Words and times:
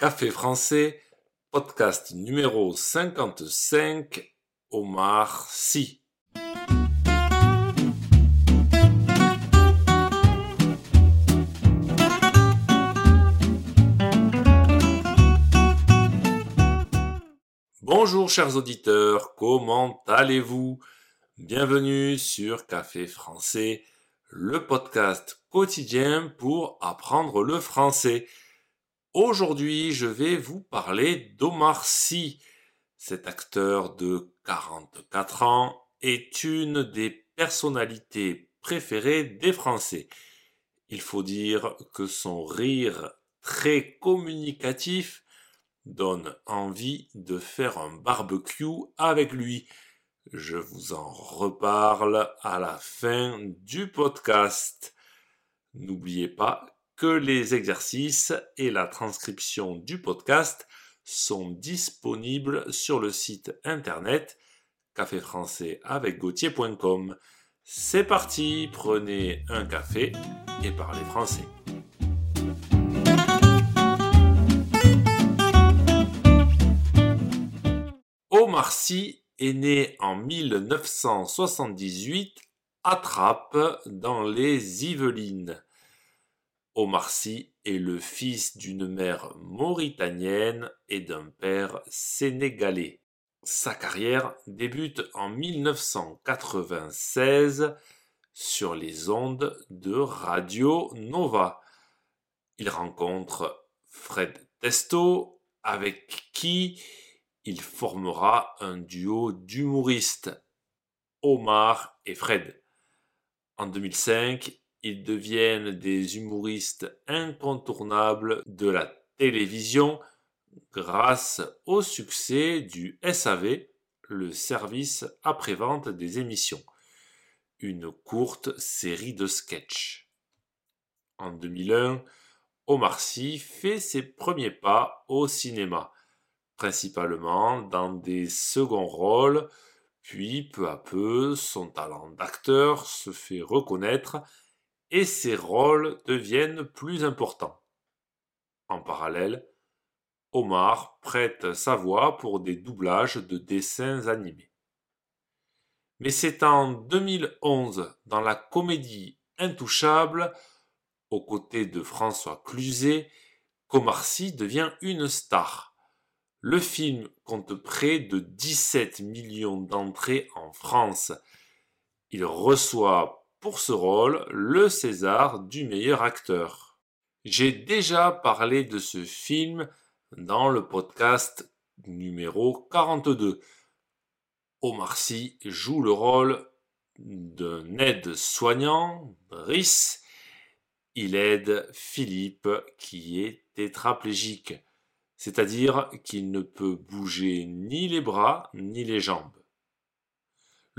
Café 0.00 0.30
français, 0.30 0.98
podcast 1.50 2.12
numéro 2.14 2.74
55, 2.74 4.32
Omar 4.70 5.46
Sy. 5.50 6.02
Bonjour 17.82 18.30
chers 18.30 18.56
auditeurs, 18.56 19.34
comment 19.34 20.02
allez-vous? 20.06 20.78
Bienvenue 21.36 22.16
sur 22.16 22.66
Café 22.66 23.06
français, 23.06 23.84
le 24.30 24.66
podcast 24.66 25.42
quotidien 25.50 26.32
pour 26.38 26.78
apprendre 26.80 27.42
le 27.44 27.60
français. 27.60 28.26
Aujourd'hui, 29.12 29.90
je 29.90 30.06
vais 30.06 30.36
vous 30.36 30.60
parler 30.60 31.34
d'Omar 31.36 31.84
Sy. 31.84 32.40
Cet 32.96 33.26
acteur 33.26 33.96
de 33.96 34.32
44 34.44 35.42
ans 35.42 35.82
est 36.00 36.44
une 36.44 36.84
des 36.84 37.10
personnalités 37.34 38.52
préférées 38.60 39.24
des 39.24 39.52
Français. 39.52 40.08
Il 40.90 41.00
faut 41.00 41.24
dire 41.24 41.74
que 41.92 42.06
son 42.06 42.44
rire 42.44 43.10
très 43.42 43.98
communicatif 43.98 45.24
donne 45.86 46.36
envie 46.46 47.08
de 47.14 47.40
faire 47.40 47.78
un 47.78 47.96
barbecue 47.96 48.84
avec 48.96 49.32
lui. 49.32 49.66
Je 50.32 50.56
vous 50.56 50.92
en 50.92 51.10
reparle 51.10 52.30
à 52.42 52.60
la 52.60 52.78
fin 52.78 53.40
du 53.40 53.90
podcast. 53.90 54.94
N'oubliez 55.74 56.28
pas 56.28 56.79
les 57.06 57.54
exercices 57.54 58.32
et 58.56 58.70
la 58.70 58.86
transcription 58.86 59.76
du 59.76 60.00
podcast 60.00 60.66
sont 61.04 61.50
disponibles 61.50 62.72
sur 62.72 63.00
le 63.00 63.10
site 63.10 63.52
internet 63.64 64.38
café 64.94 65.20
français 65.20 65.80
avec 65.84 66.18
gauthier.com. 66.18 67.16
C'est 67.64 68.04
parti, 68.04 68.68
prenez 68.72 69.44
un 69.48 69.64
café 69.64 70.12
et 70.62 70.70
parlez 70.72 71.02
français. 71.04 71.48
Omar 78.30 78.70
Sy 78.72 79.24
est 79.38 79.54
né 79.54 79.96
en 80.00 80.16
1978 80.16 82.36
à 82.84 82.96
Trappes 82.96 83.80
dans 83.86 84.22
les 84.22 84.84
Yvelines. 84.86 85.62
Omar 86.74 87.10
Sy 87.10 87.52
est 87.64 87.78
le 87.78 87.98
fils 87.98 88.56
d'une 88.56 88.86
mère 88.86 89.34
mauritanienne 89.36 90.70
et 90.88 91.00
d'un 91.00 91.30
père 91.38 91.80
sénégalais. 91.88 93.00
Sa 93.42 93.74
carrière 93.74 94.34
débute 94.46 95.02
en 95.14 95.30
1996 95.30 97.74
sur 98.32 98.74
les 98.74 99.10
ondes 99.10 99.58
de 99.70 99.94
Radio 99.94 100.92
Nova. 100.94 101.60
Il 102.58 102.68
rencontre 102.68 103.66
Fred 103.86 104.48
Testo 104.60 105.42
avec 105.62 106.30
qui 106.32 106.82
il 107.44 107.60
formera 107.60 108.54
un 108.60 108.76
duo 108.76 109.32
d'humoristes, 109.32 110.30
Omar 111.22 111.98
et 112.06 112.14
Fred. 112.14 112.62
En 113.56 113.66
2005, 113.66 114.59
ils 114.82 115.02
deviennent 115.02 115.70
des 115.70 116.16
humoristes 116.16 116.90
incontournables 117.06 118.42
de 118.46 118.68
la 118.68 118.86
télévision 119.18 120.00
grâce 120.72 121.42
au 121.66 121.82
succès 121.82 122.60
du 122.60 122.98
SAV, 123.02 123.66
le 124.08 124.32
service 124.32 125.04
après-vente 125.22 125.88
des 125.88 126.18
émissions, 126.18 126.62
une 127.58 127.92
courte 127.92 128.58
série 128.58 129.14
de 129.14 129.26
sketchs. 129.26 130.10
En 131.18 131.32
2001, 131.32 132.02
Omar 132.66 133.00
Sy 133.00 133.38
fait 133.38 133.78
ses 133.78 134.02
premiers 134.02 134.50
pas 134.50 135.04
au 135.08 135.28
cinéma, 135.28 135.92
principalement 136.56 137.62
dans 137.62 137.92
des 137.92 138.28
seconds 138.28 138.86
rôles, 138.86 139.48
puis 140.02 140.48
peu 140.48 140.68
à 140.68 140.76
peu 140.76 141.36
son 141.36 141.68
talent 141.68 142.10
d'acteur 142.10 142.86
se 142.86 143.12
fait 143.12 143.42
reconnaître 143.42 144.22
et 144.90 145.04
ses 145.04 145.36
rôles 145.36 146.00
deviennent 146.06 146.64
plus 146.64 147.04
importants. 147.04 147.62
En 148.68 148.80
parallèle, 148.80 149.46
Omar 150.32 150.98
prête 151.00 151.54
sa 151.54 151.74
voix 151.74 152.16
pour 152.18 152.40
des 152.40 152.56
doublages 152.56 153.16
de 153.16 153.38
dessins 153.38 154.06
animés. 154.06 154.52
Mais 155.98 156.10
c'est 156.10 156.42
en 156.42 156.72
2011, 156.72 157.94
dans 158.06 158.20
la 158.20 158.34
comédie 158.34 159.18
Intouchable, 159.38 160.34
aux 161.10 161.24
côtés 161.24 161.66
de 161.66 161.82
François 161.82 162.42
Cluzet, 162.44 163.10
qu'Omar 163.66 164.04
Sy 164.04 164.32
devient 164.32 164.70
une 164.82 165.08
star. 165.08 165.74
Le 166.40 166.58
film 166.58 167.08
compte 167.24 167.54
près 167.54 167.98
de 167.98 168.18
17 168.18 169.00
millions 169.00 169.60
d'entrées 169.60 170.28
en 170.34 170.52
France. 170.52 171.12
Il 172.10 172.24
reçoit 172.24 173.19
pour 173.40 173.58
ce 173.58 173.72
rôle 173.72 174.26
le 174.30 174.68
César 174.68 175.40
du 175.40 175.66
meilleur 175.66 176.02
acteur. 176.02 176.78
J'ai 177.24 177.52
déjà 177.52 178.12
parlé 178.12 178.64
de 178.64 178.78
ce 178.78 179.02
film 179.02 179.68
dans 180.16 180.50
le 180.50 180.68
podcast 180.68 181.50
numéro 181.86 182.68
42. 182.70 183.40
Omar 184.60 184.96
Sy 184.96 185.38
joue 185.42 185.80
le 185.80 185.90
rôle 185.90 186.46
d'un 186.98 187.78
aide 187.78 188.14
soignant, 188.14 189.16
Brice. 189.30 190.02
Il 190.94 191.14
aide 191.14 191.66
Philippe 191.72 192.48
qui 192.76 193.22
est 193.22 193.46
tétraplégique, 193.54 194.54
c'est-à-dire 195.16 195.88
qu'il 196.04 196.30
ne 196.30 196.40
peut 196.42 196.76
bouger 196.76 197.46
ni 197.46 197.88
les 197.88 198.02
bras 198.02 198.50
ni 198.52 198.84
les 198.84 199.00
jambes. 199.00 199.39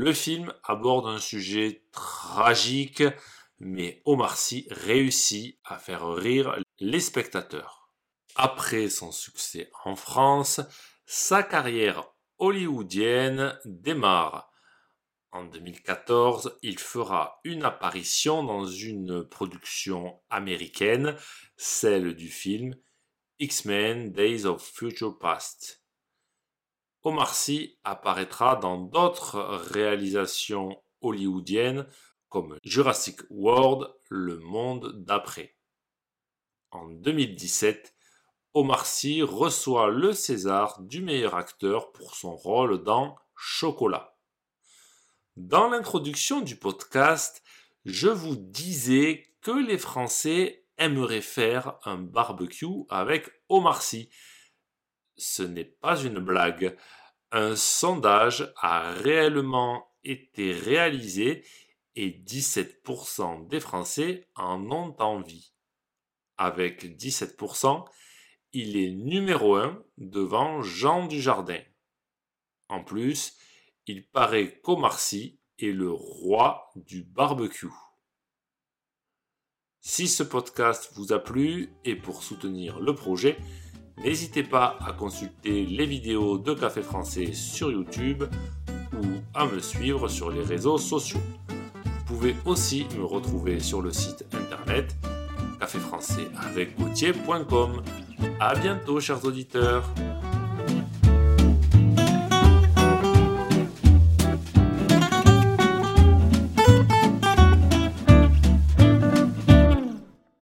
Le 0.04 0.14
film 0.14 0.52
aborde 0.64 1.06
un 1.06 1.20
sujet 1.20 1.84
tragique, 1.92 3.04
mais 3.60 4.02
Omar 4.06 4.36
Sy 4.36 4.66
réussit 4.72 5.60
à 5.64 5.78
faire 5.78 6.16
rire 6.16 6.58
les 6.80 7.00
spectateurs. 7.00 7.88
Après 8.34 8.90
son 8.90 9.12
succès 9.12 9.70
en 9.86 9.96
France, 9.96 10.60
sa 11.06 11.44
carrière 11.44 12.04
hollywoodienne 12.40 13.56
démarre. 13.64 14.50
En 15.30 15.46
2014, 15.46 16.58
il 16.64 16.80
fera 16.80 17.40
une 17.44 17.62
apparition 17.62 18.44
dans 18.44 18.66
une 18.66 19.24
production 19.24 20.20
américaine, 20.32 21.16
celle 21.58 22.16
du 22.16 22.30
film 22.30 22.76
X-Men 23.38 24.12
Days 24.14 24.48
of 24.48 24.68
Future 24.68 25.20
Past. 25.20 25.81
Omar 27.04 27.34
Sy 27.34 27.80
apparaîtra 27.84 28.56
dans 28.58 28.78
d'autres 28.78 29.40
réalisations 29.72 30.82
hollywoodiennes 31.02 31.88
comme 32.30 32.58
Jurassic 32.64 33.22
World, 33.32 33.92
Le 34.08 34.38
Monde 34.38 34.94
d'après. 35.04 35.56
En 36.70 36.88
2017, 36.88 37.96
Omar 38.54 38.86
Sy 38.86 39.24
reçoit 39.24 39.90
le 39.90 40.14
César 40.14 40.80
du 40.82 41.02
meilleur 41.02 41.36
acteur 41.36 41.92
pour 41.92 42.16
son 42.16 42.36
rôle 42.36 42.84
dans 42.84 43.16
Chocolat. 43.36 44.16
Dans 45.36 45.70
l'introduction 45.70 46.42
du 46.42 46.56
podcast, 46.56 47.42
je 47.86 48.10
vous 48.10 48.36
disais 48.36 49.34
que 49.42 49.52
les 49.52 49.80
Français 49.80 50.66
aimeraient 50.78 51.22
faire 51.22 51.80
un 51.84 51.98
barbecue 51.98 52.86
avec 52.90 53.30
Omar 53.50 53.82
Sy 53.82 54.10
ce 55.22 55.44
n'est 55.44 55.66
pas 55.66 56.02
une 56.02 56.20
blague. 56.20 56.76
Un 57.32 57.56
sondage 57.56 58.52
a 58.58 58.92
réellement 58.92 59.88
été 60.04 60.52
réalisé 60.52 61.46
et 61.96 62.10
17% 62.10 63.48
des 63.48 63.60
Français 63.60 64.28
en 64.36 64.72
ont 64.72 64.96
envie. 65.00 65.54
Avec 66.38 66.86
17%, 66.86 67.86
il 68.54 68.76
est 68.76 68.92
numéro 68.92 69.56
1 69.56 69.84
devant 69.98 70.62
Jean 70.62 71.06
Dujardin. 71.06 71.62
En 72.68 72.84
plus, 72.84 73.38
il 73.86 74.08
paraît 74.08 74.60
qu'Omar 74.62 75.00
Sy 75.00 75.40
est 75.60 75.72
le 75.72 75.92
roi 75.92 76.72
du 76.76 77.04
barbecue. 77.04 77.68
Si 79.82 80.08
ce 80.08 80.24
podcast 80.24 80.92
vous 80.96 81.14
a 81.14 81.20
plu 81.20 81.70
et 81.86 81.96
pour 81.96 82.24
soutenir 82.24 82.80
le 82.80 82.96
projet, 82.96 83.38
N'hésitez 84.04 84.44
pas 84.44 84.78
à 84.86 84.94
consulter 84.94 85.66
les 85.66 85.86
vidéos 85.86 86.40
de 86.40 86.54
Café 86.54 86.82
Français 86.82 87.34
sur 87.34 87.72
YouTube 87.72 88.24
ou 88.94 89.06
à 89.34 89.46
me 89.46 89.60
suivre 89.60 90.08
sur 90.08 90.32
les 90.32 90.42
réseaux 90.42 90.80
sociaux. 90.80 91.22
Vous 91.86 92.16
pouvez 92.16 92.36
aussi 92.46 92.88
me 92.98 93.06
retrouver 93.06 93.60
sur 93.60 93.82
le 93.82 93.92
site 93.92 94.26
internet 94.34 94.96
caféfrançais 95.60 96.28
avec 96.36 96.78
À 98.40 98.56
bientôt, 98.56 99.00
chers 99.00 99.24
auditeurs. 99.24 99.84